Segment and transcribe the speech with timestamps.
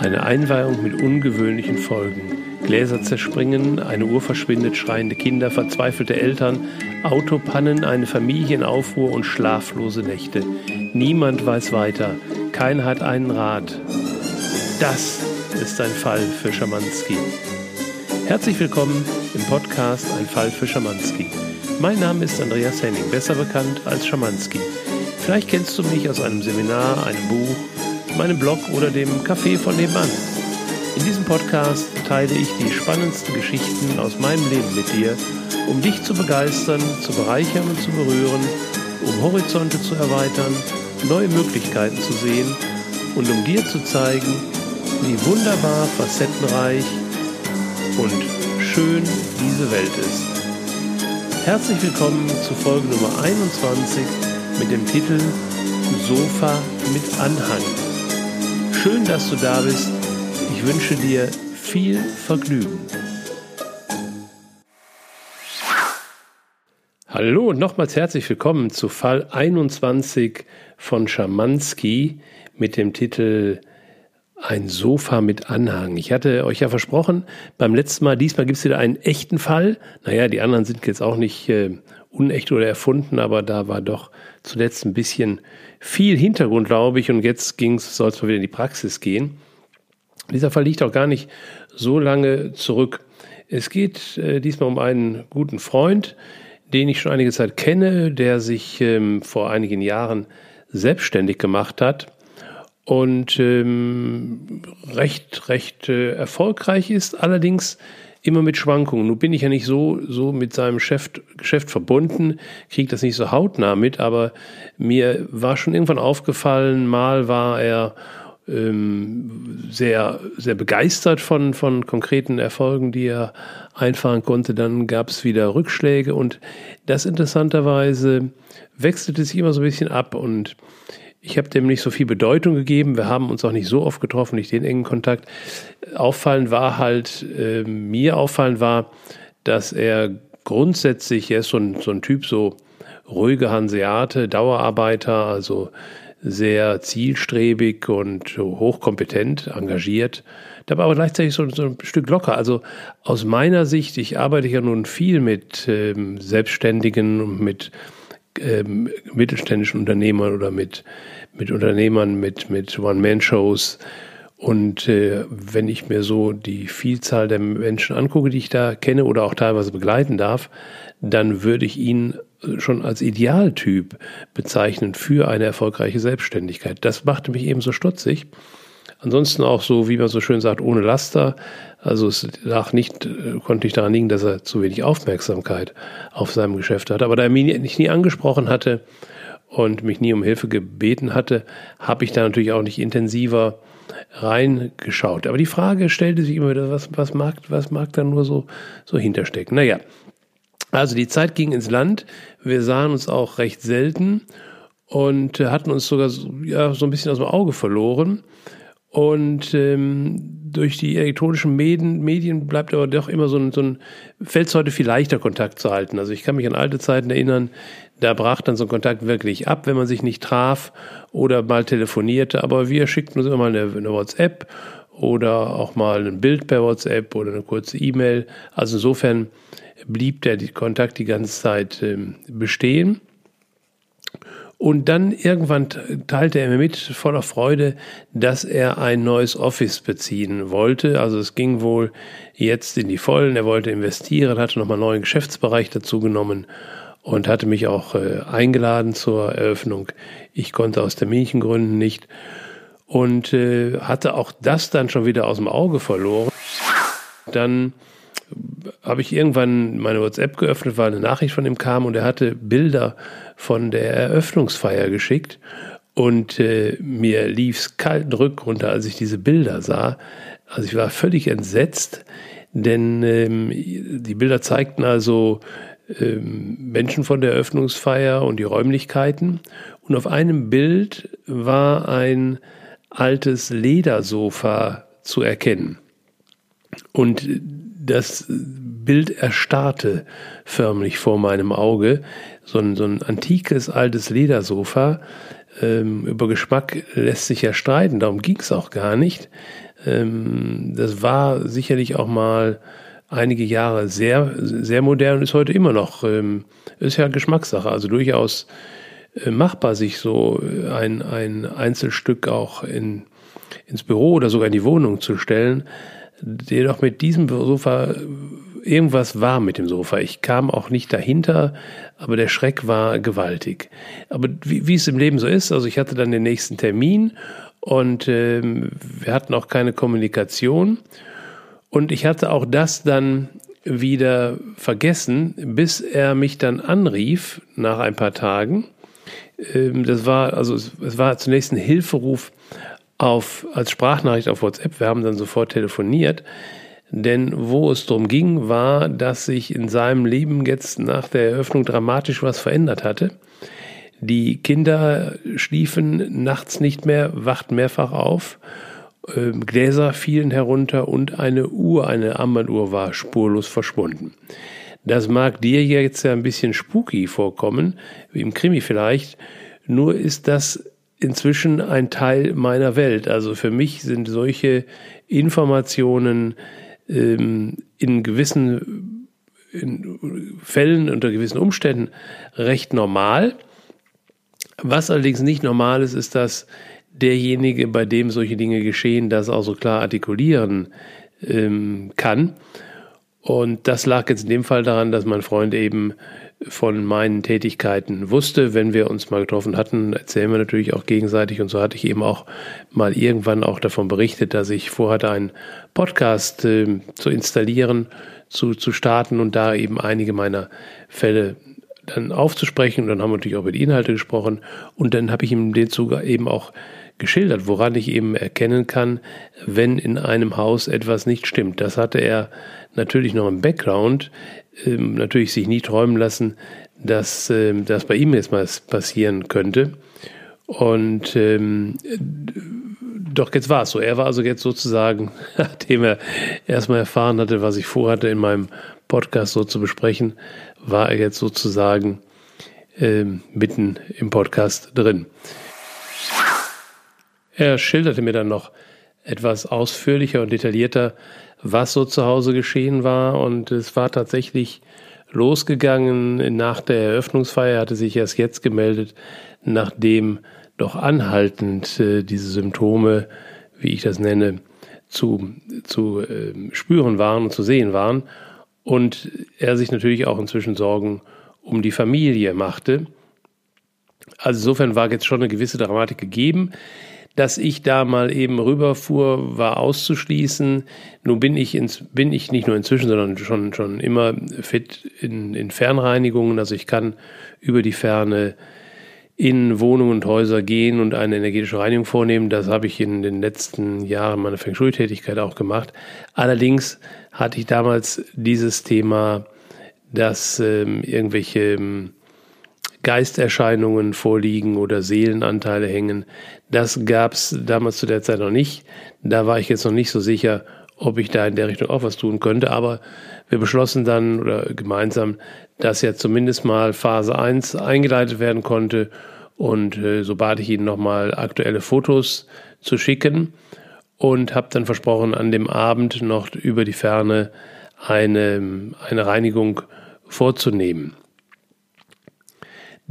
[0.00, 2.22] Eine Einweihung mit ungewöhnlichen Folgen.
[2.64, 6.68] Gläser zerspringen, eine Uhr verschwindet, schreiende Kinder, verzweifelte Eltern,
[7.02, 10.42] Autopannen, eine Familie in Aufruhr und schlaflose Nächte.
[10.94, 12.14] Niemand weiß weiter,
[12.52, 13.78] keiner hat einen Rat.
[14.80, 15.20] Das
[15.60, 17.18] ist ein Fall für Schamanski.
[18.26, 19.04] Herzlich willkommen
[19.34, 21.26] im Podcast Ein Fall für Schamanski.
[21.78, 24.60] Mein Name ist Andreas Henning, besser bekannt als Schamanski.
[25.18, 27.56] Vielleicht kennst du mich aus einem Seminar, einem Buch,
[28.20, 30.06] meinem Blog oder dem Café von nebenan.
[30.94, 35.16] In diesem Podcast teile ich die spannendsten Geschichten aus meinem Leben mit dir,
[35.70, 38.42] um dich zu begeistern, zu bereichern und zu berühren,
[39.06, 40.54] um Horizonte zu erweitern,
[41.08, 42.54] neue Möglichkeiten zu sehen
[43.14, 44.34] und um dir zu zeigen,
[45.00, 46.84] wie wunderbar, facettenreich
[47.96, 48.12] und
[48.62, 49.02] schön
[49.40, 51.46] diese Welt ist.
[51.46, 54.04] Herzlich willkommen zu Folge Nummer 21
[54.58, 55.18] mit dem Titel
[56.06, 56.58] Sofa
[56.92, 57.89] mit Anhang.
[58.72, 59.90] Schön, dass du da bist.
[60.52, 62.78] Ich wünsche dir viel Vergnügen.
[67.06, 70.46] Hallo und nochmals herzlich willkommen zu Fall 21
[70.78, 72.20] von Schamanski
[72.56, 73.60] mit dem Titel
[74.40, 75.96] Ein Sofa mit Anhang.
[75.96, 77.24] Ich hatte euch ja versprochen,
[77.58, 79.78] beim letzten Mal, diesmal gibt es wieder einen echten Fall.
[80.04, 81.78] Naja, die anderen sind jetzt auch nicht äh,
[82.10, 84.10] unecht oder erfunden, aber da war doch
[84.42, 85.40] zuletzt ein bisschen
[85.80, 89.38] viel Hintergrund, glaube ich, und jetzt soll es mal wieder in die Praxis gehen.
[90.30, 91.28] Dieser Fall liegt auch gar nicht
[91.74, 93.00] so lange zurück.
[93.48, 96.16] Es geht äh, diesmal um einen guten Freund,
[96.72, 100.26] den ich schon einige Zeit kenne, der sich ähm, vor einigen Jahren
[100.68, 102.12] selbstständig gemacht hat
[102.90, 107.14] und ähm, recht, recht äh, erfolgreich ist.
[107.14, 107.78] Allerdings
[108.20, 109.06] immer mit Schwankungen.
[109.06, 113.14] Nun bin ich ja nicht so, so mit seinem Geschäft, Geschäft verbunden, kriege das nicht
[113.14, 114.32] so hautnah mit, aber
[114.76, 117.94] mir war schon irgendwann aufgefallen, mal war er
[118.48, 123.32] ähm, sehr, sehr begeistert von, von konkreten Erfolgen, die er
[123.72, 124.52] einfahren konnte.
[124.52, 126.40] Dann gab es wieder Rückschläge und
[126.86, 128.30] das interessanterweise
[128.76, 130.56] wechselte sich immer so ein bisschen ab und
[131.20, 132.96] ich habe dem nicht so viel Bedeutung gegeben.
[132.96, 135.28] Wir haben uns auch nicht so oft getroffen, nicht den engen Kontakt.
[135.94, 138.90] Auffallend war halt, äh, mir auffallend war,
[139.44, 140.10] dass er
[140.44, 142.56] grundsätzlich, er ist so ein, so ein Typ, so
[143.08, 145.70] ruhige Hanseate, Dauerarbeiter, also
[146.22, 150.22] sehr zielstrebig und hochkompetent, engagiert,
[150.66, 152.36] dabei aber gleichzeitig so, so, ein Stück locker.
[152.36, 152.62] Also
[153.02, 157.70] aus meiner Sicht, ich arbeite ja nun viel mit ähm, Selbstständigen und mit
[158.40, 160.84] ähm, mittelständischen Unternehmern oder mit,
[161.32, 163.78] mit Unternehmern, mit, mit One-Man-Shows.
[164.36, 169.04] Und äh, wenn ich mir so die Vielzahl der Menschen angucke, die ich da kenne
[169.04, 170.48] oder auch teilweise begleiten darf,
[171.02, 172.14] dann würde ich ihn
[172.58, 173.98] schon als Idealtyp
[174.32, 176.78] bezeichnen für eine erfolgreiche Selbstständigkeit.
[176.80, 178.26] Das machte mich eben so stutzig.
[179.02, 181.36] Ansonsten auch so, wie man so schön sagt, ohne Laster.
[181.80, 183.08] Also es lag nicht,
[183.44, 185.74] konnte nicht daran liegen, dass er zu wenig Aufmerksamkeit
[186.12, 187.04] auf seinem Geschäft hatte.
[187.04, 188.80] Aber da er mich nie angesprochen hatte
[189.48, 191.44] und mich nie um Hilfe gebeten hatte,
[191.78, 193.58] habe ich da natürlich auch nicht intensiver
[194.12, 195.26] reingeschaut.
[195.26, 198.46] Aber die Frage stellte sich immer wieder, was, was mag, was mag da nur so,
[198.84, 199.56] so hinterstecken?
[199.56, 199.80] Naja,
[200.72, 202.04] also die Zeit ging ins Land.
[202.42, 204.22] Wir sahen uns auch recht selten
[204.86, 208.22] und hatten uns sogar so, ja, so ein bisschen aus dem Auge verloren.
[208.90, 213.78] Und ähm, durch die elektronischen Medien, Medien bleibt aber doch immer so ein, so ein,
[214.20, 215.98] fällt es heute viel leichter, Kontakt zu halten.
[216.00, 217.50] Also ich kann mich an alte Zeiten erinnern,
[218.00, 220.72] da brach dann so ein Kontakt wirklich ab, wenn man sich nicht traf
[221.12, 222.42] oder mal telefonierte.
[222.42, 224.48] Aber wir schickten uns immer mal eine, eine WhatsApp
[224.90, 228.26] oder auch mal ein Bild per WhatsApp oder eine kurze E-Mail.
[228.52, 229.28] Also insofern
[229.86, 233.00] blieb der Kontakt die ganze Zeit ähm, bestehen.
[234.60, 235.70] Und dann irgendwann
[236.06, 237.76] teilte er mir mit, voller Freude,
[238.12, 241.00] dass er ein neues Office beziehen wollte.
[241.00, 241.92] Also es ging wohl
[242.34, 243.36] jetzt in die Vollen.
[243.36, 246.46] Er wollte investieren, hatte nochmal einen neuen Geschäftsbereich dazu genommen
[247.00, 249.88] und hatte mich auch äh, eingeladen zur Eröffnung.
[250.34, 252.06] Ich konnte aus terminlichen Gründen nicht
[252.86, 256.30] und äh, hatte auch das dann schon wieder aus dem Auge verloren.
[257.32, 257.72] Dann
[258.82, 262.34] habe ich irgendwann meine WhatsApp geöffnet, weil eine Nachricht von ihm kam und er hatte
[262.34, 262.96] Bilder
[263.40, 265.38] von der Eröffnungsfeier geschickt
[265.94, 269.96] und äh, mir lief's kalten Rück runter, als ich diese Bilder sah.
[270.46, 272.04] Also ich war völlig entsetzt,
[272.52, 275.40] denn ähm, die Bilder zeigten also
[275.98, 279.40] ähm, Menschen von der Eröffnungsfeier und die Räumlichkeiten.
[279.80, 282.40] Und auf einem Bild war ein
[282.90, 285.78] altes Ledersofa zu erkennen.
[286.92, 287.26] Und
[287.82, 290.04] das Bild erstarrte
[290.44, 292.02] förmlich vor meinem Auge.
[292.50, 295.00] So ein, so ein antikes altes Ledersofa,
[295.60, 299.28] Ähm, über Geschmack lässt sich ja streiten, darum ging es auch gar nicht.
[299.84, 302.60] Ähm, das war sicherlich auch mal
[303.08, 306.44] einige Jahre sehr, sehr modern und ist heute immer noch, ähm,
[306.78, 308.46] ist ja Geschmackssache, also durchaus
[309.24, 310.40] äh, machbar, sich so
[310.72, 313.02] ein, ein Einzelstück auch in,
[313.66, 315.64] ins Büro oder sogar in die Wohnung zu stellen.
[316.48, 317.94] Jedoch mit diesem Sofa
[318.62, 319.98] irgendwas war mit dem Sofa.
[319.98, 321.54] Ich kam auch nicht dahinter,
[321.98, 323.70] aber der Schreck war gewaltig.
[324.08, 327.12] Aber wie, wie es im Leben so ist, also ich hatte dann den nächsten Termin
[327.60, 330.78] und ähm, wir hatten auch keine Kommunikation.
[331.68, 333.28] Und ich hatte auch das dann
[333.64, 338.64] wieder vergessen, bis er mich dann anrief nach ein paar Tagen.
[339.54, 342.32] Ähm, das war, also es, es war zunächst ein Hilferuf
[342.98, 344.80] auf, als Sprachnachricht auf WhatsApp.
[344.80, 346.22] Wir haben dann sofort telefoniert.
[346.90, 351.64] Denn wo es darum ging, war, dass sich in seinem Leben jetzt nach der Eröffnung
[351.64, 353.12] dramatisch was verändert hatte.
[354.00, 358.38] Die Kinder schliefen nachts nicht mehr, wachten mehrfach auf,
[359.14, 364.14] ähm, Gläser fielen herunter und eine Uhr, eine Armbanduhr war spurlos verschwunden.
[364.84, 367.78] Das mag dir jetzt ja ein bisschen spooky vorkommen,
[368.12, 369.18] wie im Krimi vielleicht,
[369.66, 370.64] nur ist das
[370.98, 373.06] inzwischen ein Teil meiner Welt.
[373.08, 374.64] Also für mich sind solche
[375.06, 376.34] Informationen
[376.90, 379.08] ähm, in gewissen
[379.52, 381.88] in Fällen, unter gewissen Umständen
[382.34, 383.34] recht normal.
[384.62, 386.46] Was allerdings nicht normal ist, ist, dass
[386.92, 390.68] derjenige, bei dem solche Dinge geschehen, das auch so klar artikulieren
[391.26, 392.34] ähm, kann.
[393.22, 395.94] Und das lag jetzt in dem Fall daran, dass mein Freund eben
[396.48, 398.54] von meinen Tätigkeiten wusste.
[398.54, 401.40] Wenn wir uns mal getroffen hatten, erzählen wir natürlich auch gegenseitig.
[401.40, 402.24] Und so hatte ich eben auch
[402.70, 405.32] mal irgendwann auch davon berichtet, dass ich vorhatte, einen
[405.74, 407.88] Podcast äh, zu installieren,
[408.28, 410.48] zu, zu starten und da eben einige meiner
[410.88, 411.36] Fälle
[411.84, 412.82] dann aufzusprechen.
[412.82, 414.40] Und dann haben wir natürlich auch über die Inhalte gesprochen.
[414.76, 416.52] Und dann habe ich ihm den Zug eben auch
[417.00, 419.00] geschildert, woran ich eben erkennen kann,
[419.46, 421.60] wenn in einem Haus etwas nicht stimmt.
[421.60, 422.30] Das hatte er
[422.74, 424.10] natürlich noch im Background,
[424.66, 426.36] ähm, natürlich sich nie träumen lassen,
[426.82, 429.72] dass ähm, das bei ihm jetzt mal passieren könnte.
[430.46, 431.76] Und ähm,
[433.12, 433.80] doch jetzt war es so.
[433.80, 435.98] Er war also jetzt sozusagen, nachdem er
[436.46, 438.48] erstmal erfahren hatte, was ich vorhatte, in meinem
[438.88, 440.14] Podcast so zu besprechen,
[440.58, 442.00] war er jetzt sozusagen
[442.78, 445.06] ähm, mitten im Podcast drin.
[447.34, 448.50] Er schilderte mir dann noch
[449.04, 450.94] etwas ausführlicher und detaillierter,
[451.42, 453.20] was so zu Hause geschehen war.
[453.20, 454.60] Und es war tatsächlich
[455.10, 458.94] losgegangen nach der Eröffnungsfeier, er hatte sich erst jetzt gemeldet,
[459.42, 460.20] nachdem
[460.56, 463.08] doch anhaltend äh, diese Symptome,
[463.58, 464.40] wie ich das nenne,
[464.88, 465.34] zu,
[465.64, 468.04] zu äh, spüren waren und zu sehen waren.
[468.62, 471.02] Und er sich natürlich auch inzwischen Sorgen
[471.42, 472.86] um die Familie machte.
[474.18, 476.52] Also insofern war jetzt schon eine gewisse Dramatik gegeben.
[477.16, 480.64] Dass ich da mal eben rüberfuhr, war auszuschließen.
[481.02, 485.34] Nun bin ich, ins, bin ich nicht nur inzwischen, sondern schon, schon immer fit in,
[485.34, 486.38] in Fernreinigungen.
[486.38, 486.94] Also ich kann
[487.40, 488.36] über die Ferne
[489.20, 492.30] in Wohnungen und Häuser gehen und eine energetische Reinigung vornehmen.
[492.30, 495.74] Das habe ich in den letzten Jahren meiner Feng Shui-Tätigkeit auch gemacht.
[496.14, 496.80] Allerdings
[497.12, 499.26] hatte ich damals dieses Thema,
[499.92, 501.90] dass ähm, irgendwelche ähm,
[502.82, 506.06] Geisterscheinungen vorliegen oder Seelenanteile hängen.
[506.50, 508.64] Das gab es damals zu der Zeit noch nicht.
[509.02, 510.44] Da war ich jetzt noch nicht so sicher,
[510.76, 512.50] ob ich da in der Richtung auch was tun könnte.
[512.50, 512.80] Aber
[513.28, 515.18] wir beschlossen dann oder gemeinsam,
[515.58, 518.90] dass ja zumindest mal Phase 1 eingeleitet werden konnte.
[519.36, 522.26] Und äh, so bat ich ihn nochmal aktuelle Fotos
[522.60, 523.34] zu schicken
[523.96, 527.30] und habe dann versprochen, an dem Abend noch über die Ferne
[527.86, 529.62] eine, eine Reinigung
[530.08, 530.96] vorzunehmen.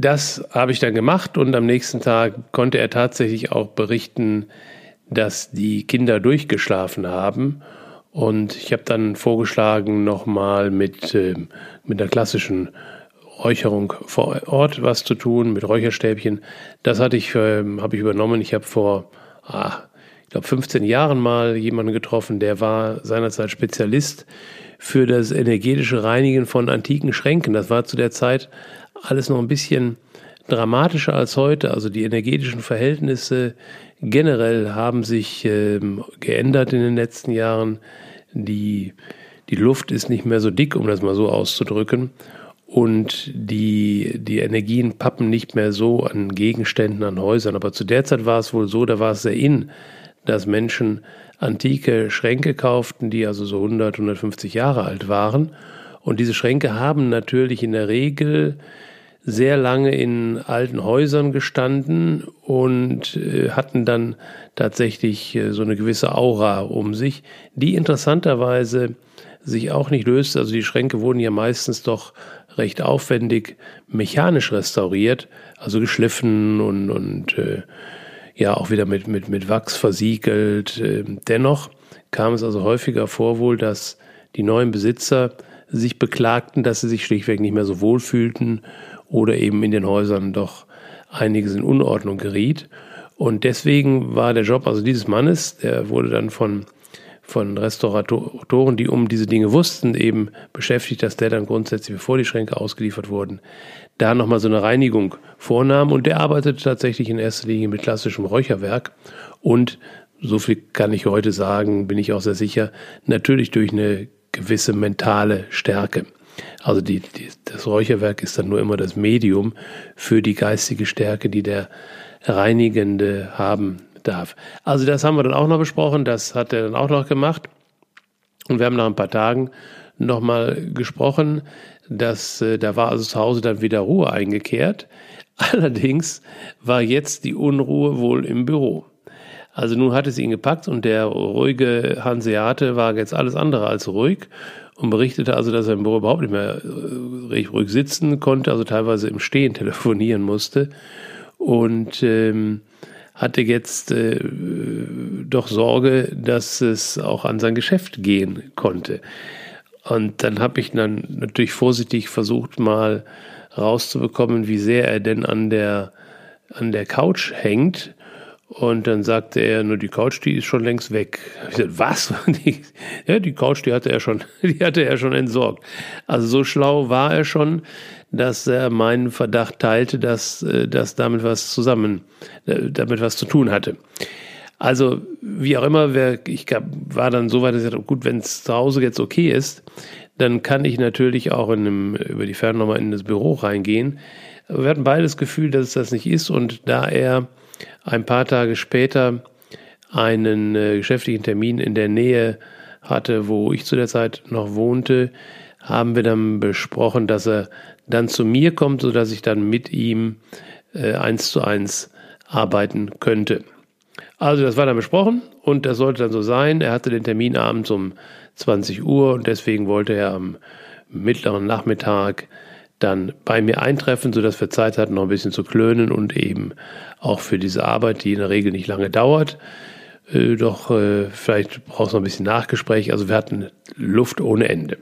[0.00, 4.46] Das habe ich dann gemacht und am nächsten Tag konnte er tatsächlich auch berichten,
[5.10, 7.60] dass die Kinder durchgeschlafen haben.
[8.10, 11.34] Und ich habe dann vorgeschlagen, nochmal mit, äh,
[11.84, 12.70] mit der klassischen
[13.44, 16.40] Räucherung vor Ort was zu tun, mit Räucherstäbchen.
[16.82, 18.40] Das hatte ich, äh, habe ich übernommen.
[18.40, 19.10] Ich habe vor,
[19.42, 19.82] ah,
[20.22, 24.24] ich glaube, 15 Jahren mal jemanden getroffen, der war seinerzeit Spezialist
[24.78, 27.52] für das energetische Reinigen von antiken Schränken.
[27.52, 28.48] Das war zu der Zeit
[29.02, 29.96] alles noch ein bisschen
[30.48, 31.72] dramatischer als heute.
[31.72, 33.54] Also die energetischen Verhältnisse
[34.02, 37.78] generell haben sich ähm, geändert in den letzten Jahren.
[38.32, 38.94] Die,
[39.48, 42.10] die Luft ist nicht mehr so dick, um das mal so auszudrücken.
[42.66, 47.56] Und die, die Energien pappen nicht mehr so an Gegenständen, an Häusern.
[47.56, 49.70] Aber zu der Zeit war es wohl so, da war es sehr in,
[50.24, 51.00] dass Menschen
[51.38, 55.50] antike Schränke kauften, die also so 100, 150 Jahre alt waren.
[56.02, 58.56] Und diese Schränke haben natürlich in der Regel
[59.22, 64.16] sehr lange in alten Häusern gestanden und äh, hatten dann
[64.54, 67.22] tatsächlich äh, so eine gewisse Aura um sich,
[67.54, 68.94] die interessanterweise
[69.42, 70.36] sich auch nicht löst.
[70.36, 72.14] Also die Schränke wurden ja meistens doch
[72.56, 73.56] recht aufwendig
[73.88, 77.62] mechanisch restauriert, also geschliffen und, und äh,
[78.34, 80.78] ja auch wieder mit, mit, mit Wachs versiegelt.
[80.78, 81.70] Äh, dennoch
[82.10, 83.98] kam es also häufiger vor wohl, dass
[84.36, 85.36] die neuen Besitzer
[85.68, 88.62] sich beklagten, dass sie sich schlichtweg nicht mehr so wohl fühlten
[89.10, 90.66] oder eben in den Häusern doch
[91.10, 92.68] einiges in Unordnung geriet.
[93.16, 96.64] Und deswegen war der Job also dieses Mannes, der wurde dann von,
[97.20, 102.24] von Restauratoren, die um diese Dinge wussten, eben beschäftigt, dass der dann grundsätzlich, bevor die
[102.24, 103.40] Schränke ausgeliefert wurden,
[103.98, 105.92] da nochmal so eine Reinigung vornahm.
[105.92, 108.92] Und der arbeitete tatsächlich in erster Linie mit klassischem Räucherwerk
[109.42, 109.78] und
[110.22, 112.72] so viel kann ich heute sagen, bin ich auch sehr sicher,
[113.06, 116.04] natürlich durch eine gewisse mentale Stärke.
[116.62, 119.54] Also die, die, das Räucherwerk ist dann nur immer das Medium
[119.96, 121.68] für die geistige Stärke, die der
[122.24, 124.36] Reinigende haben darf.
[124.64, 127.48] Also das haben wir dann auch noch besprochen, das hat er dann auch noch gemacht.
[128.48, 129.50] Und wir haben nach ein paar Tagen
[129.98, 131.42] nochmal gesprochen,
[131.88, 134.86] dass äh, da war also zu Hause dann wieder Ruhe eingekehrt.
[135.36, 136.22] Allerdings
[136.62, 138.89] war jetzt die Unruhe wohl im Büro.
[139.52, 143.88] Also nun hat es ihn gepackt und der ruhige Hanseate war jetzt alles andere als
[143.88, 144.28] ruhig
[144.76, 148.64] und berichtete also, dass er im Büro überhaupt nicht mehr äh, ruhig sitzen konnte, also
[148.64, 150.70] teilweise im Stehen telefonieren musste
[151.38, 152.60] und ähm,
[153.14, 154.18] hatte jetzt äh,
[155.28, 159.00] doch Sorge, dass es auch an sein Geschäft gehen konnte.
[159.84, 163.04] Und dann habe ich dann natürlich vorsichtig versucht, mal
[163.56, 165.92] rauszubekommen, wie sehr er denn an der,
[166.50, 167.94] an der Couch hängt.
[168.50, 171.20] Und dann sagte er, nur die Couch, die ist schon längst weg.
[171.50, 172.12] Ich sagte, was?
[173.06, 175.64] Ja, die Couch, die hatte er schon, die hatte er schon entsorgt.
[176.08, 177.62] Also so schlau war er schon,
[178.10, 182.00] dass er meinen Verdacht teilte, dass äh, das damit was zusammen,
[182.46, 183.76] äh, damit was zu tun hatte.
[184.58, 185.94] Also wie auch immer,
[186.26, 189.30] ich war dann so weit, dass ich dachte, gut, wenn es zu Hause jetzt okay
[189.30, 189.62] ist,
[190.18, 194.00] dann kann ich natürlich auch in einem, über die Fernummer in das Büro reingehen.
[194.48, 197.28] Wir hatten beide das Gefühl, dass es das nicht ist und da er
[197.84, 199.22] ein paar Tage später
[199.90, 202.38] einen äh, geschäftlichen Termin in der Nähe
[202.82, 205.10] hatte, wo ich zu der Zeit noch wohnte,
[205.60, 207.50] haben wir dann besprochen, dass er
[207.86, 210.16] dann zu mir kommt, so dass ich dann mit ihm
[210.74, 211.90] äh, eins zu eins
[212.26, 213.44] arbeiten könnte.
[214.18, 216.60] Also das war dann besprochen und das sollte dann so sein.
[216.60, 217.94] Er hatte den Termin abends um
[218.36, 220.36] 20 Uhr und deswegen wollte er am
[220.88, 222.28] mittleren Nachmittag
[222.80, 226.52] dann bei mir eintreffen, sodass wir Zeit hatten, noch ein bisschen zu klönen und eben
[226.98, 229.38] auch für diese Arbeit, die in der Regel nicht lange dauert.
[230.12, 232.92] Äh, doch äh, vielleicht braucht es noch ein bisschen Nachgespräch.
[232.92, 234.78] Also wir hatten Luft ohne Ende.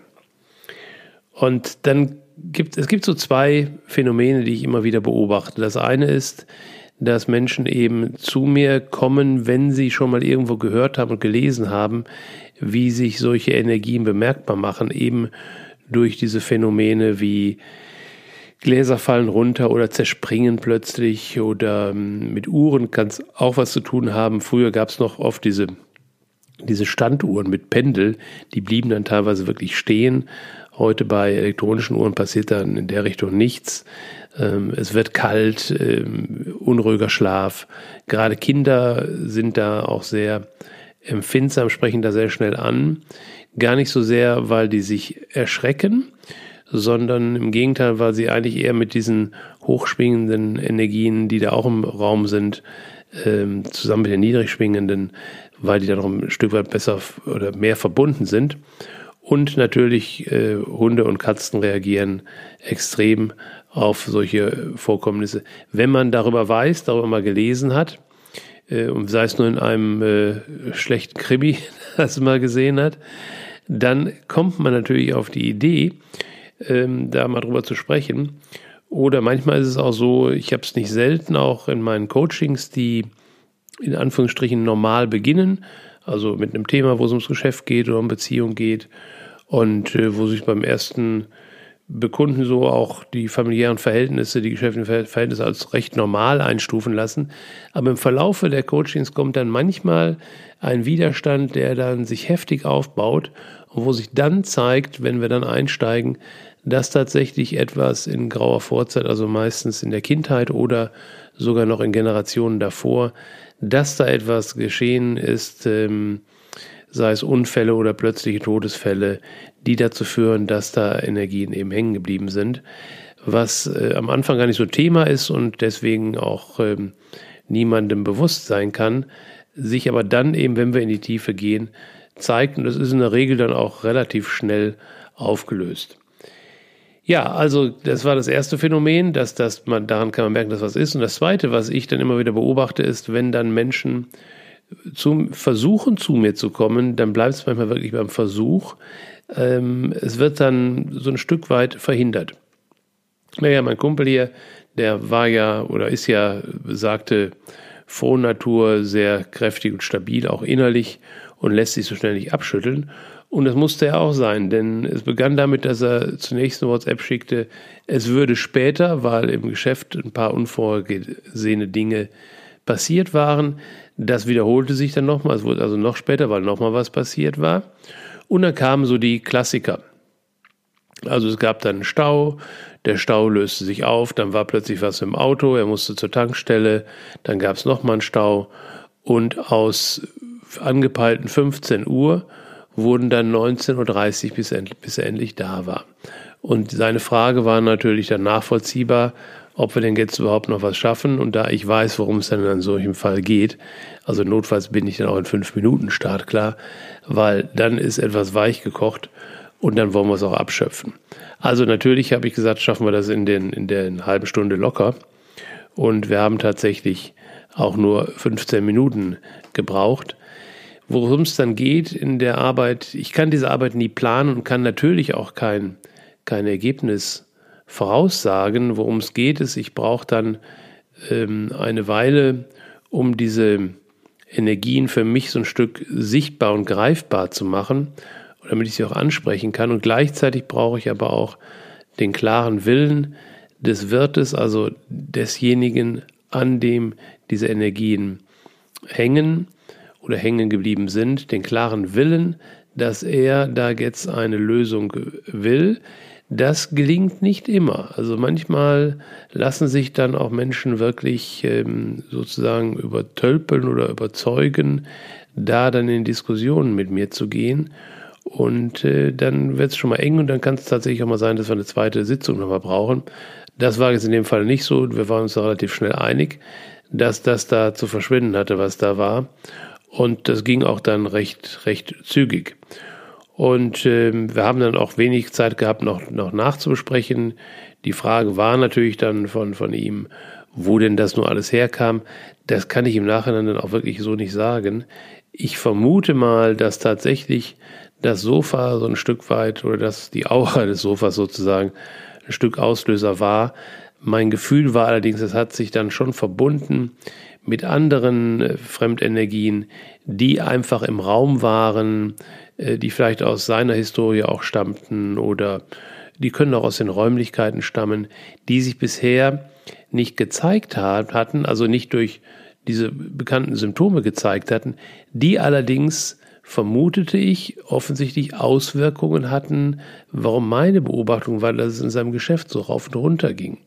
[1.33, 5.61] Und dann gibt es gibt so zwei Phänomene, die ich immer wieder beobachte.
[5.61, 6.47] Das eine ist,
[7.01, 11.71] dass Menschen eben zu mir kommen, wenn sie schon mal irgendwo gehört haben und gelesen
[11.71, 12.05] haben,
[12.61, 15.31] wie sich solche Energien bemerkbar machen, eben
[15.91, 17.59] durch diese Phänomene wie
[18.61, 23.81] Gläser fallen runter oder zerspringen plötzlich oder ähm, mit Uhren kann es auch was zu
[23.81, 24.41] tun haben.
[24.41, 25.69] Früher gab es noch oft diese,
[26.63, 28.17] diese Standuhren mit Pendel,
[28.55, 30.29] die blieben dann teilweise wirklich stehen.
[30.77, 33.85] Heute bei elektronischen Uhren passiert dann in der Richtung nichts.
[34.37, 37.69] Ähm, es wird kalt, ähm, unruhiger Schlaf.
[38.07, 40.49] Gerade Kinder sind da auch sehr
[41.01, 43.03] empfindsam, sprechen da sehr schnell an.
[43.59, 46.13] Gar nicht so sehr, weil die sich erschrecken,
[46.71, 51.85] sondern im Gegenteil, weil sie eigentlich eher mit diesen hochschwingenden Energien, die da auch im
[51.85, 52.63] Raum sind,
[53.25, 55.13] ähm, zusammen mit den niedrigschwingenden,
[55.59, 58.59] weil die da noch ein Stück weit besser oder mehr verbunden sind.
[59.21, 62.23] Und natürlich äh, Hunde und Katzen reagieren
[62.61, 63.33] extrem
[63.71, 65.45] auf solche Vorkommnisse.
[65.71, 67.99] Wenn man darüber weiß, darüber mal gelesen hat,
[68.71, 71.59] äh, und sei es nur in einem äh, schlechten Krimi,
[71.97, 72.99] das man gesehen hat,
[73.69, 75.93] dann kommt man natürlich auf die Idee,
[76.67, 78.41] ähm, da mal drüber zu sprechen.
[78.89, 82.71] Oder manchmal ist es auch so, ich habe es nicht selten auch in meinen Coachings,
[82.71, 83.05] die
[83.81, 85.65] in Anführungsstrichen normal beginnen,
[86.05, 88.89] also mit einem Thema, wo es ums Geschäft geht oder um Beziehung geht
[89.47, 91.27] und äh, wo sich beim ersten
[91.91, 97.31] Bekunden so auch die familiären Verhältnisse, die geschäftlichen Verhältnisse als recht normal einstufen lassen.
[97.73, 100.19] Aber im Verlaufe der Coachings kommt dann manchmal
[100.61, 103.31] ein Widerstand, der dann sich heftig aufbaut
[103.69, 106.19] und wo sich dann zeigt, wenn wir dann einsteigen,
[106.65, 110.93] dass tatsächlich etwas in grauer Vorzeit, also meistens in der Kindheit oder
[111.35, 113.13] sogar noch in Generationen davor,
[113.61, 116.21] dass da etwas geschehen ist, ähm,
[116.91, 119.21] sei es Unfälle oder plötzliche Todesfälle,
[119.67, 122.63] die dazu führen, dass da Energien eben hängen geblieben sind.
[123.27, 126.93] was äh, am Anfang gar nicht so Thema ist und deswegen auch ähm,
[127.49, 129.07] niemandem bewusst sein kann,
[129.55, 131.71] sich aber dann eben, wenn wir in die Tiefe gehen,
[132.15, 134.77] zeigt und das ist in der Regel dann auch relativ schnell
[135.15, 135.99] aufgelöst.
[137.09, 140.61] Ja, also das war das erste Phänomen, dass, dass man daran kann man merken, dass
[140.61, 140.95] was ist.
[140.95, 144.09] Und das zweite, was ich dann immer wieder beobachte, ist, wenn dann Menschen
[144.95, 148.77] zum Versuchen zu mir zu kommen, dann bleibt es manchmal wirklich beim Versuch.
[149.35, 152.35] Ähm, es wird dann so ein Stück weit verhindert.
[153.41, 154.31] Naja, mein Kumpel hier,
[154.77, 157.31] der war ja oder ist ja besagte
[157.89, 161.01] Frohnatur, sehr kräftig und stabil, auch innerlich
[161.39, 162.91] und lässt sich so schnell nicht abschütteln.
[163.31, 167.01] Und das musste er auch sein, denn es begann damit, dass er zunächst eine WhatsApp
[167.01, 167.47] schickte,
[167.87, 172.09] es würde später, weil im Geschäft ein paar unvorgesehene Dinge
[172.67, 173.59] passiert waren.
[173.97, 177.63] Das wiederholte sich dann nochmal, es wurde also noch später, weil nochmal was passiert war.
[178.29, 179.81] Und dann kamen so die Klassiker.
[181.07, 182.39] Also es gab dann einen Stau,
[182.85, 186.85] der Stau löste sich auf, dann war plötzlich was im Auto, er musste zur Tankstelle,
[187.23, 188.49] dann gab es nochmal einen Stau.
[189.03, 190.03] Und aus
[190.61, 192.27] angepeilten 15 Uhr
[192.77, 195.85] wurden dann 19.30 Uhr, bis, bis er endlich da war.
[196.41, 199.13] Und seine Frage war natürlich dann nachvollziehbar,
[199.55, 201.19] ob wir denn jetzt überhaupt noch was schaffen.
[201.19, 203.59] Und da ich weiß, worum es dann in solchem Fall geht,
[204.05, 206.57] also notfalls bin ich dann auch in fünf Minuten startklar,
[207.07, 209.11] weil dann ist etwas weich gekocht
[209.61, 210.95] und dann wollen wir es auch abschöpfen.
[211.39, 214.95] Also natürlich habe ich gesagt, schaffen wir das in, den, in der halben Stunde locker.
[215.75, 217.15] Und wir haben tatsächlich
[217.55, 219.17] auch nur 15 Minuten
[219.53, 220.17] gebraucht.
[220.89, 224.63] Worum es dann geht in der Arbeit, ich kann diese Arbeit nie planen und kann
[224.63, 225.77] natürlich auch kein,
[226.25, 227.27] kein Ergebnis
[227.67, 228.77] voraussagen.
[228.77, 230.39] Worum es geht, ist, ich brauche dann
[231.11, 232.47] ähm, eine Weile,
[232.91, 233.71] um diese
[234.31, 237.89] Energien für mich so ein Stück sichtbar und greifbar zu machen,
[238.49, 239.71] damit ich sie auch ansprechen kann.
[239.71, 241.39] Und gleichzeitig brauche ich aber auch
[242.01, 243.15] den klaren Willen
[243.61, 246.95] des Wirtes, also desjenigen, an dem
[247.31, 248.21] diese Energien
[248.87, 249.49] hängen
[250.01, 252.37] oder hängen geblieben sind, den klaren Willen,
[252.75, 254.93] dass er da jetzt eine Lösung
[255.27, 255.81] will.
[256.31, 257.97] Das gelingt nicht immer.
[257.97, 258.99] Also manchmal
[259.33, 264.87] lassen sich dann auch Menschen wirklich ähm, sozusagen übertölpeln oder überzeugen,
[265.35, 267.71] da dann in Diskussionen mit mir zu gehen.
[268.29, 271.17] Und äh, dann wird es schon mal eng und dann kann es tatsächlich auch mal
[271.17, 273.03] sein, dass wir eine zweite Sitzung nochmal brauchen.
[273.57, 274.95] Das war jetzt in dem Fall nicht so.
[274.95, 276.39] Wir waren uns da relativ schnell einig,
[276.93, 279.29] dass das da zu verschwinden hatte, was da war.
[279.89, 282.57] Und das ging auch dann recht, recht zügig.
[283.35, 287.35] Und äh, wir haben dann auch wenig Zeit gehabt, noch, noch nachzubesprechen.
[287.87, 290.09] Die Frage war natürlich dann von, von ihm,
[290.53, 292.03] wo denn das nur alles herkam.
[292.47, 294.85] Das kann ich im Nachhinein dann auch wirklich so nicht sagen.
[295.33, 297.57] Ich vermute mal, dass tatsächlich
[298.03, 301.73] das Sofa so ein Stück weit oder dass die Aura des Sofas sozusagen
[302.27, 303.55] ein Stück Auslöser war.
[304.01, 306.93] Mein Gefühl war allerdings, es hat sich dann schon verbunden
[307.45, 309.67] mit anderen äh, Fremdenergien,
[310.05, 312.15] die einfach im Raum waren,
[312.57, 315.63] äh, die vielleicht aus seiner Historie auch stammten oder
[316.19, 318.09] die können auch aus den Räumlichkeiten stammen,
[318.49, 319.51] die sich bisher
[319.91, 322.21] nicht gezeigt hat, hatten, also nicht durch
[322.67, 324.75] diese bekannten Symptome gezeigt hatten,
[325.13, 329.81] die allerdings vermutete ich offensichtlich Auswirkungen hatten,
[330.13, 333.59] warum meine Beobachtung war, dass es in seinem Geschäft so rauf und runter ging.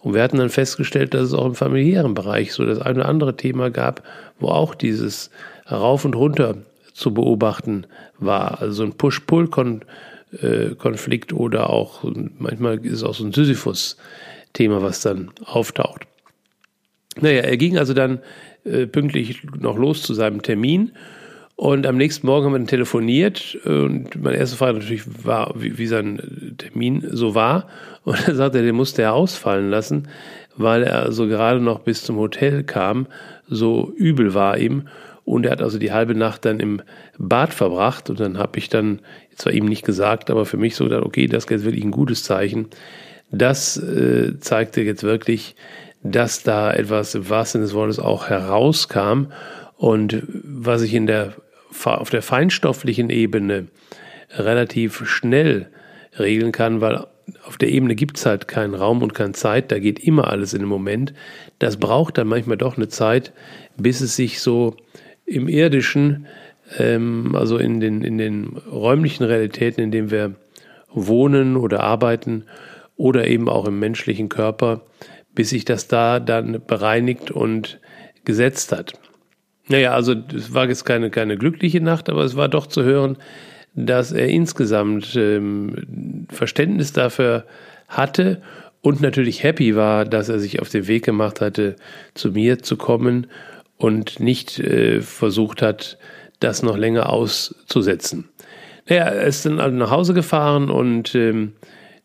[0.00, 3.08] Und wir hatten dann festgestellt, dass es auch im familiären Bereich so das eine oder
[3.08, 4.02] andere Thema gab,
[4.40, 5.30] wo auch dieses
[5.70, 6.56] Rauf und Runter
[6.92, 7.86] zu beobachten
[8.18, 8.60] war.
[8.60, 12.02] Also so ein Push-Pull-Konflikt oder auch
[12.38, 16.08] manchmal ist es auch so ein Sisyphus-Thema, was dann auftaucht.
[17.20, 18.18] Naja, er ging also dann
[18.64, 20.90] äh, pünktlich noch los zu seinem Termin
[21.56, 25.78] und am nächsten Morgen haben wir dann telefoniert und meine erste Frage natürlich war, wie,
[25.78, 27.68] wie sein Termin so war.
[28.04, 30.08] Und er sagte, den musste er ausfallen lassen,
[30.56, 33.06] weil er so gerade noch bis zum Hotel kam.
[33.48, 34.88] So übel war ihm.
[35.24, 36.82] Und er hat also die halbe Nacht dann im
[37.18, 38.10] Bad verbracht.
[38.10, 39.00] Und dann habe ich dann,
[39.36, 41.92] zwar ihm nicht gesagt, aber für mich so gedacht, okay, das ist jetzt wirklich ein
[41.92, 42.66] gutes Zeichen.
[43.30, 45.54] Das äh, zeigte jetzt wirklich,
[46.02, 49.28] dass da etwas im wahrsten Sinne des Wortes auch herauskam.
[49.84, 51.34] Und was ich in der
[51.84, 53.66] auf der feinstofflichen Ebene
[54.30, 55.68] relativ schnell
[56.18, 57.04] regeln kann, weil
[57.44, 60.54] auf der Ebene gibt es halt keinen Raum und keine Zeit, da geht immer alles
[60.54, 61.12] in einem Moment.
[61.58, 63.34] Das braucht dann manchmal doch eine Zeit,
[63.76, 64.74] bis es sich so
[65.26, 66.28] im irdischen,
[66.78, 70.34] ähm, also in den, in den räumlichen Realitäten, in denen wir
[70.94, 72.44] wohnen oder arbeiten
[72.96, 74.80] oder eben auch im menschlichen Körper,
[75.34, 77.80] bis sich das da dann bereinigt und
[78.24, 78.94] gesetzt hat.
[79.68, 83.16] Naja, also es war jetzt keine, keine glückliche Nacht, aber es war doch zu hören,
[83.74, 87.44] dass er insgesamt ähm, Verständnis dafür
[87.88, 88.42] hatte
[88.82, 91.76] und natürlich happy war, dass er sich auf den Weg gemacht hatte,
[92.12, 93.26] zu mir zu kommen
[93.78, 95.98] und nicht äh, versucht hat,
[96.38, 98.28] das noch länger auszusetzen.
[98.88, 101.54] Naja, er ist dann also nach Hause gefahren und ähm,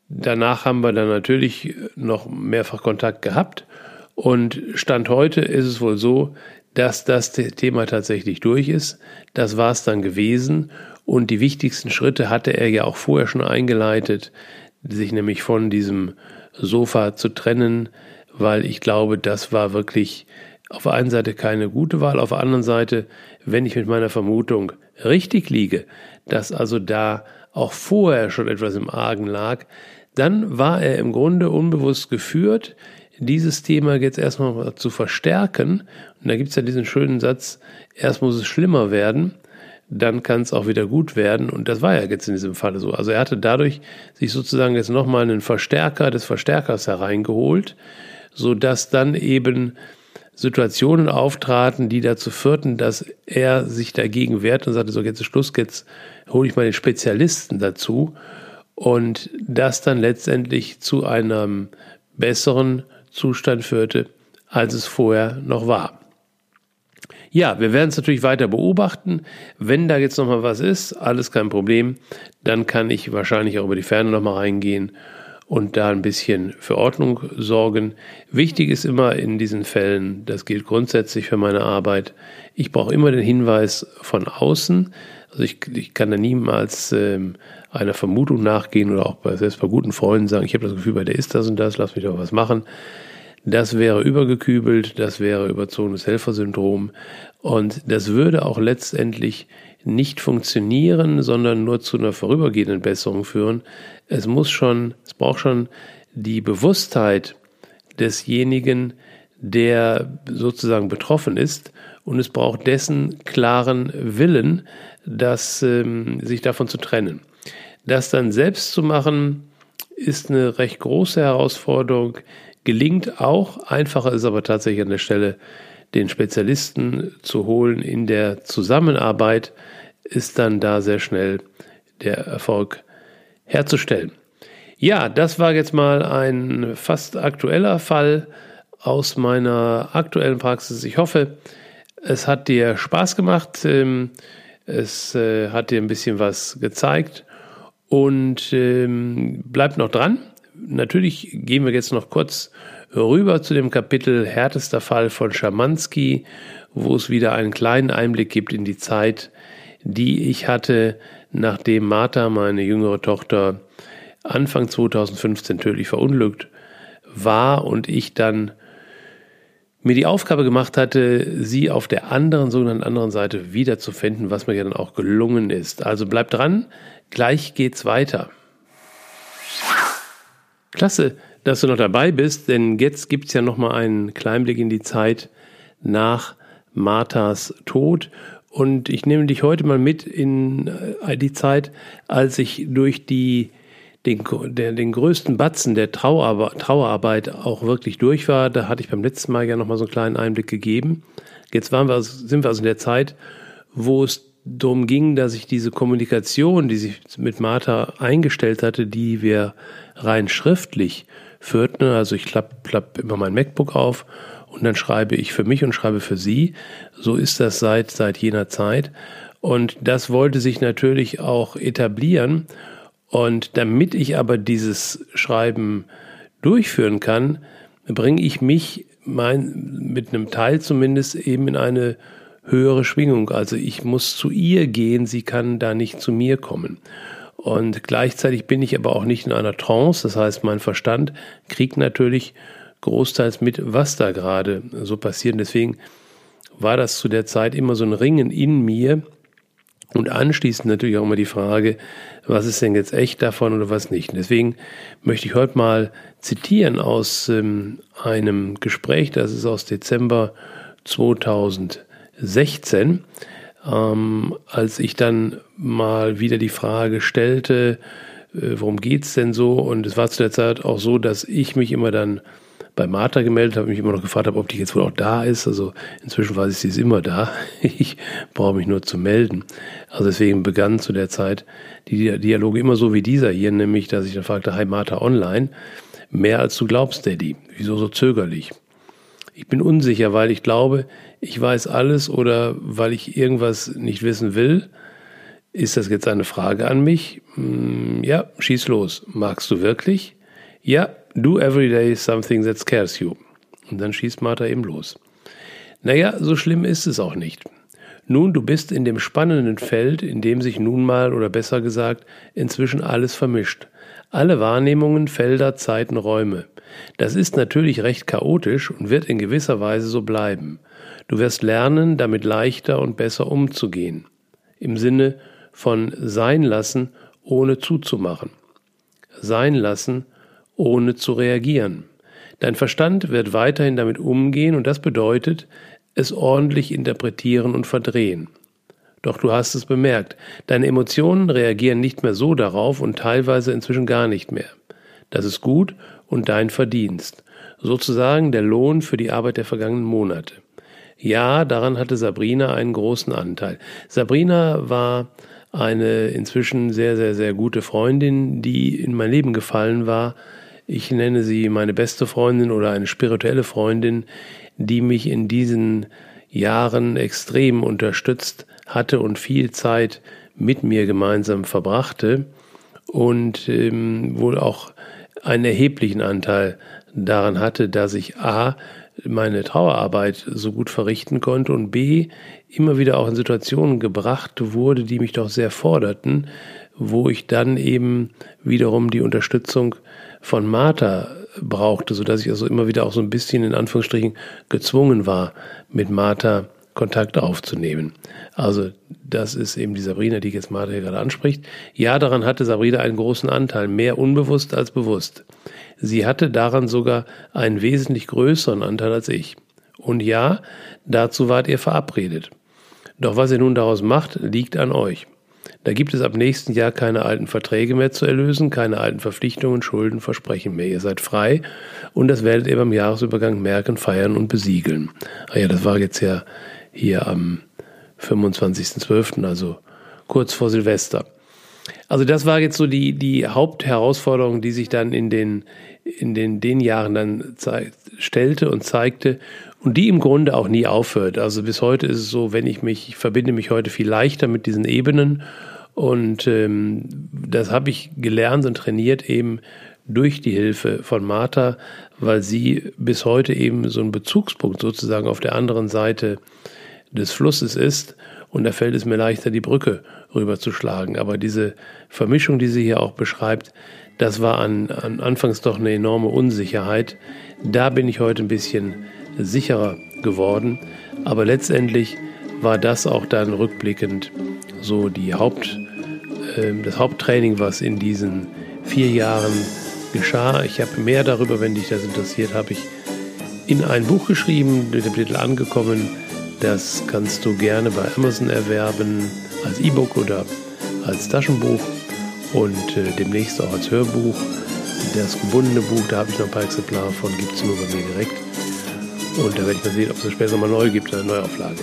[0.08, 3.66] danach haben wir dann natürlich noch mehrfach Kontakt gehabt.
[4.16, 6.36] Und Stand heute ist es wohl so,
[6.74, 9.00] dass das Thema tatsächlich durch ist.
[9.34, 10.72] Das war es dann gewesen.
[11.06, 14.32] Und die wichtigsten Schritte hatte er ja auch vorher schon eingeleitet,
[14.88, 16.14] sich nämlich von diesem
[16.54, 17.90] Sofa zu trennen,
[18.32, 20.28] weil ich glaube, das war wirklich
[20.70, 23.08] auf der einen Seite keine gute Wahl, auf der anderen Seite,
[23.44, 24.72] wenn ich mit meiner Vermutung
[25.04, 25.86] richtig liege,
[26.28, 29.66] dass also da auch vorher schon etwas im Argen lag,
[30.16, 32.76] dann war er im Grunde unbewusst geführt,
[33.20, 35.84] dieses Thema jetzt erstmal zu verstärken.
[36.22, 37.60] Und da gibt es ja diesen schönen Satz,
[37.96, 39.34] erst muss es schlimmer werden,
[39.90, 41.50] dann kann es auch wieder gut werden.
[41.50, 42.92] Und das war ja jetzt in diesem Falle so.
[42.92, 43.82] Also er hatte dadurch
[44.14, 47.76] sich sozusagen jetzt nochmal einen Verstärker des Verstärkers hereingeholt,
[48.34, 49.74] sodass dann eben
[50.36, 55.26] Situationen auftraten, die dazu führten, dass er sich dagegen wehrte und sagte, so jetzt ist
[55.26, 55.86] Schluss, jetzt
[56.30, 58.16] hole ich mal den Spezialisten dazu.
[58.76, 61.68] Und das dann letztendlich zu einem
[62.16, 62.84] besseren
[63.20, 64.08] Zustand führte,
[64.48, 66.00] als es vorher noch war.
[67.32, 69.22] Ja, wir werden es natürlich weiter beobachten.
[69.60, 71.98] Wenn da jetzt nochmal was ist, alles kein Problem,
[72.44, 74.94] dann kann ich wahrscheinlich auch über die Ferne nochmal reingehen
[75.46, 77.94] und da ein bisschen für Ordnung sorgen.
[78.32, 82.14] Wichtig ist immer in diesen Fällen, das gilt grundsätzlich für meine Arbeit,
[82.56, 84.94] ich brauche immer den Hinweis von außen.
[85.32, 87.36] Also ich, ich kann da niemals ähm,
[87.72, 90.94] einer Vermutung nachgehen oder auch bei, selbst bei guten Freunden sagen, ich habe das Gefühl,
[90.94, 92.64] bei der ist das und das, lass mich doch was machen.
[93.46, 96.92] Das wäre übergekübelt, das wäre überzogenes Helfersyndrom
[97.42, 99.48] und das würde auch letztendlich
[99.86, 103.62] nicht funktionieren, sondern nur zu einer vorübergehenden Besserung führen.
[104.08, 105.70] Es muss schon, es braucht schon
[106.14, 107.36] die Bewusstheit
[107.98, 108.94] desjenigen,
[109.38, 111.72] der sozusagen betroffen ist
[112.04, 114.68] und es braucht dessen klaren Willen,
[115.06, 117.22] das, ähm, sich davon zu trennen.
[117.86, 119.50] Das dann selbst zu machen,
[119.96, 122.18] ist eine recht große Herausforderung,
[122.64, 125.38] gelingt auch, einfacher ist aber tatsächlich an der Stelle,
[125.94, 129.54] den Spezialisten zu holen in der Zusammenarbeit,
[130.04, 131.40] ist dann da sehr schnell
[132.02, 132.84] der Erfolg
[133.46, 134.12] herzustellen.
[134.78, 138.28] Ja, das war jetzt mal ein fast aktueller Fall
[138.80, 140.84] aus meiner aktuellen Praxis.
[140.84, 141.38] Ich hoffe,
[142.02, 143.66] es hat dir Spaß gemacht.
[143.66, 144.12] Ähm,
[144.66, 147.26] es äh, hat dir ein bisschen was gezeigt
[147.88, 150.20] und ähm, bleib noch dran.
[150.68, 152.52] Natürlich gehen wir jetzt noch kurz
[152.96, 156.26] rüber zu dem Kapitel härtester Fall von Schamanski,
[156.74, 159.32] wo es wieder einen kleinen Einblick gibt in die Zeit,
[159.84, 161.00] die ich hatte,
[161.32, 163.62] nachdem Martha, meine jüngere Tochter,
[164.24, 166.50] Anfang 2015 tödlich verunglückt
[167.06, 168.52] war und ich dann
[169.82, 174.56] mir die Aufgabe gemacht hatte, sie auf der anderen, sogenannten anderen Seite wiederzufinden, was mir
[174.56, 175.86] ja dann auch gelungen ist.
[175.86, 176.66] Also bleibt dran,
[177.10, 178.30] gleich geht's weiter.
[180.80, 184.80] Klasse, dass du noch dabei bist, denn jetzt gibt's ja nochmal einen Kleinblick in die
[184.80, 185.30] Zeit
[185.82, 186.36] nach
[186.74, 188.10] Marthas Tod.
[188.50, 190.72] Und ich nehme dich heute mal mit in
[191.06, 191.74] äh, die Zeit,
[192.08, 193.50] als ich durch die
[194.06, 194.24] den,
[194.56, 198.50] der, den größten Batzen der Trauerarbeit, Trauerarbeit auch wirklich durch war.
[198.50, 201.04] Da hatte ich beim letzten Mal ja nochmal so einen kleinen Einblick gegeben.
[201.54, 203.16] Jetzt waren wir, sind wir also in der Zeit,
[203.74, 209.22] wo es darum ging, dass ich diese Kommunikation, die sich mit Martha eingestellt hatte, die
[209.22, 209.54] wir
[209.96, 211.06] rein schriftlich
[211.40, 214.06] führten, also ich klappe klapp immer mein MacBook auf
[214.48, 216.54] und dann schreibe ich für mich und schreibe für sie.
[216.94, 218.92] So ist das seit, seit jener Zeit.
[219.42, 222.48] Und das wollte sich natürlich auch etablieren.
[223.08, 225.86] Und damit ich aber dieses Schreiben
[226.42, 227.40] durchführen kann,
[227.88, 231.98] bringe ich mich mein, mit einem Teil zumindest eben in eine
[232.50, 233.30] höhere Schwingung.
[233.30, 236.78] Also ich muss zu ihr gehen, sie kann da nicht zu mir kommen.
[237.38, 241.14] Und gleichzeitig bin ich aber auch nicht in einer Trance, das heißt, mein Verstand
[241.48, 242.34] kriegt natürlich
[242.82, 245.34] großteils mit, was da gerade so passiert.
[245.34, 245.78] Und deswegen
[246.58, 249.04] war das zu der Zeit immer so ein Ringen in mir,
[249.94, 251.78] und anschließend natürlich auch immer die Frage,
[252.28, 254.10] was ist denn jetzt echt davon oder was nicht.
[254.10, 254.56] Und deswegen
[255.02, 260.34] möchte ich heute mal zitieren aus ähm, einem Gespräch, das ist aus Dezember
[262.20, 263.04] 2016,
[263.66, 267.80] ähm, als ich dann mal wieder die Frage stellte,
[268.34, 269.54] äh, worum geht's denn so?
[269.54, 272.22] Und es war zu der Zeit auch so, dass ich mich immer dann
[272.76, 275.48] bei Martha gemeldet, habe mich immer noch gefragt, ob die jetzt wohl auch da ist.
[275.48, 277.32] Also inzwischen weiß ich, sie ist immer da.
[277.62, 277.98] Ich
[278.34, 279.44] brauche mich nur zu melden.
[279.90, 281.46] Also deswegen begannen zu der Zeit
[281.90, 285.50] die Dialoge immer so wie dieser hier, nämlich, dass ich dann fragte, hi Martha online.
[286.10, 287.36] Mehr als du glaubst, Daddy.
[287.58, 288.52] Wieso so zögerlich?
[289.34, 290.86] Ich bin unsicher, weil ich glaube,
[291.22, 294.70] ich weiß alles oder weil ich irgendwas nicht wissen will.
[295.52, 297.22] Ist das jetzt eine Frage an mich?
[297.36, 299.06] Hm, ja, schieß los.
[299.08, 300.16] Magst du wirklich?
[300.62, 303.16] Ja, do every day something that scares you.
[303.70, 305.00] Und dann schießt Martha eben los.
[305.82, 307.44] Naja, so schlimm ist es auch nicht.
[308.08, 312.06] Nun, du bist in dem spannenden Feld, in dem sich nun mal, oder besser gesagt,
[312.34, 313.68] inzwischen alles vermischt.
[314.12, 316.46] Alle Wahrnehmungen, Felder, Zeiten, Räume.
[316.98, 320.60] Das ist natürlich recht chaotisch und wird in gewisser Weise so bleiben.
[321.08, 324.06] Du wirst lernen, damit leichter und besser umzugehen.
[324.60, 325.20] Im Sinne
[325.52, 326.90] von sein lassen,
[327.24, 328.32] ohne zuzumachen.
[329.22, 330.06] Sein lassen,
[330.56, 331.84] ohne zu reagieren.
[332.40, 335.48] Dein Verstand wird weiterhin damit umgehen und das bedeutet,
[335.94, 338.30] es ordentlich interpretieren und verdrehen.
[339.02, 343.86] Doch du hast es bemerkt, deine Emotionen reagieren nicht mehr so darauf und teilweise inzwischen
[343.86, 344.50] gar nicht mehr.
[345.10, 345.76] Das ist gut
[346.08, 347.24] und dein Verdienst,
[347.60, 350.36] sozusagen der Lohn für die Arbeit der vergangenen Monate.
[350.98, 353.58] Ja, daran hatte Sabrina einen großen Anteil.
[353.88, 355.08] Sabrina war
[355.52, 360.16] eine inzwischen sehr, sehr, sehr gute Freundin, die in mein Leben gefallen war.
[360.68, 364.06] Ich nenne sie meine beste Freundin oder eine spirituelle Freundin,
[364.58, 365.88] die mich in diesen
[366.30, 370.02] Jahren extrem unterstützt hatte und viel Zeit
[370.36, 372.26] mit mir gemeinsam verbrachte
[372.88, 374.72] und ähm, wohl auch
[375.24, 376.58] einen erheblichen Anteil
[376.94, 378.56] daran hatte, dass ich A,
[379.04, 382.10] meine Trauerarbeit so gut verrichten konnte und B,
[382.50, 386.28] immer wieder auch in Situationen gebracht wurde, die mich doch sehr forderten,
[386.76, 388.12] wo ich dann eben
[388.44, 389.76] wiederum die Unterstützung
[390.22, 391.10] von Martha
[391.42, 394.18] brauchte, sodass ich also immer wieder auch so ein bisschen in Anführungsstrichen
[394.50, 395.34] gezwungen war,
[395.72, 396.46] mit Martha
[396.80, 397.92] Kontakt aufzunehmen.
[398.36, 398.70] Also
[399.04, 401.46] das ist eben die Sabrina, die jetzt Martha gerade anspricht.
[401.74, 405.26] Ja, daran hatte Sabrina einen großen Anteil, mehr unbewusst als bewusst.
[405.76, 409.36] Sie hatte daran sogar einen wesentlich größeren Anteil als ich.
[409.78, 410.42] Und ja,
[410.86, 412.30] dazu wart ihr verabredet.
[412.98, 415.06] Doch was ihr nun daraus macht, liegt an euch.
[415.66, 419.62] Da gibt es ab nächsten Jahr keine alten Verträge mehr zu erlösen, keine alten Verpflichtungen,
[419.62, 420.68] Schulden, Versprechen mehr.
[420.68, 421.42] Ihr seid frei
[421.94, 424.92] und das werdet ihr beim Jahresübergang merken, feiern und besiegeln.
[425.30, 426.24] Ah ja, das war jetzt ja
[426.72, 427.42] hier am
[428.00, 429.58] 25.12., also
[430.08, 431.06] kurz vor Silvester.
[431.88, 435.44] Also das war jetzt so die, die Hauptherausforderung, die sich dann in den,
[435.84, 437.36] in den, den Jahren dann
[437.98, 439.20] stellte und zeigte
[439.64, 441.18] und die im Grunde auch nie aufhört.
[441.18, 444.28] Also bis heute ist es so, wenn ich mich, ich verbinde mich heute viel leichter
[444.28, 445.24] mit diesen Ebenen
[445.74, 449.40] und ähm, das habe ich gelernt und trainiert eben
[449.86, 451.58] durch die Hilfe von Martha,
[452.00, 456.18] weil sie bis heute eben so ein Bezugspunkt sozusagen auf der anderen Seite
[456.92, 457.96] des Flusses ist
[458.30, 460.98] und da fällt es mir leichter, die Brücke rüberzuschlagen.
[460.98, 461.56] Aber diese
[461.90, 463.54] Vermischung, die sie hier auch beschreibt,
[463.98, 466.98] das war an, an anfangs doch eine enorme Unsicherheit.
[467.44, 468.86] Da bin ich heute ein bisschen
[469.18, 470.60] sicherer geworden.
[471.06, 471.98] Aber letztendlich
[472.42, 474.12] war das auch dann rückblickend
[474.62, 475.58] so die Haupt,
[476.38, 478.28] äh, das Haupttraining, was in diesen
[478.64, 479.34] vier Jahren
[479.94, 480.44] geschah.
[480.44, 482.60] Ich habe mehr darüber, wenn dich das interessiert, habe ich
[483.48, 485.90] in ein Buch geschrieben mit dem Titel Angekommen.
[486.40, 489.10] Das kannst du gerne bei Amazon erwerben
[489.46, 490.26] als E-Book oder
[490.86, 491.62] als Taschenbuch
[492.34, 494.16] und äh, demnächst auch als Hörbuch.
[494.96, 497.76] Das gebundene Buch, da habe ich noch ein paar Exemplare von, gibt es nur bei
[497.76, 498.14] mir direkt.
[499.18, 501.60] Und da werde ich mal sehen, ob es später nochmal neu gibt, eine Neuauflage.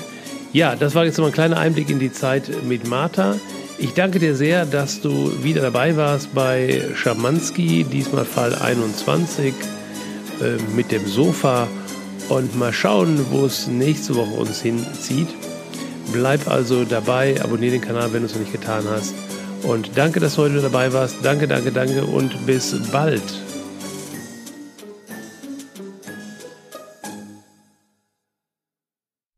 [0.52, 3.36] Ja, das war jetzt mal ein kleiner Einblick in die Zeit mit Martha.
[3.78, 9.54] Ich danke dir sehr, dass du wieder dabei warst bei Schamanski, diesmal Fall 21
[10.40, 11.66] äh, mit dem Sofa.
[12.28, 15.28] Und mal schauen, wo es nächste Woche uns hinzieht.
[16.12, 19.14] Bleib also dabei, abonniere den Kanal, wenn du es noch nicht getan hast.
[19.62, 21.16] Und danke, dass du heute dabei warst.
[21.22, 23.22] Danke, danke, danke und bis bald.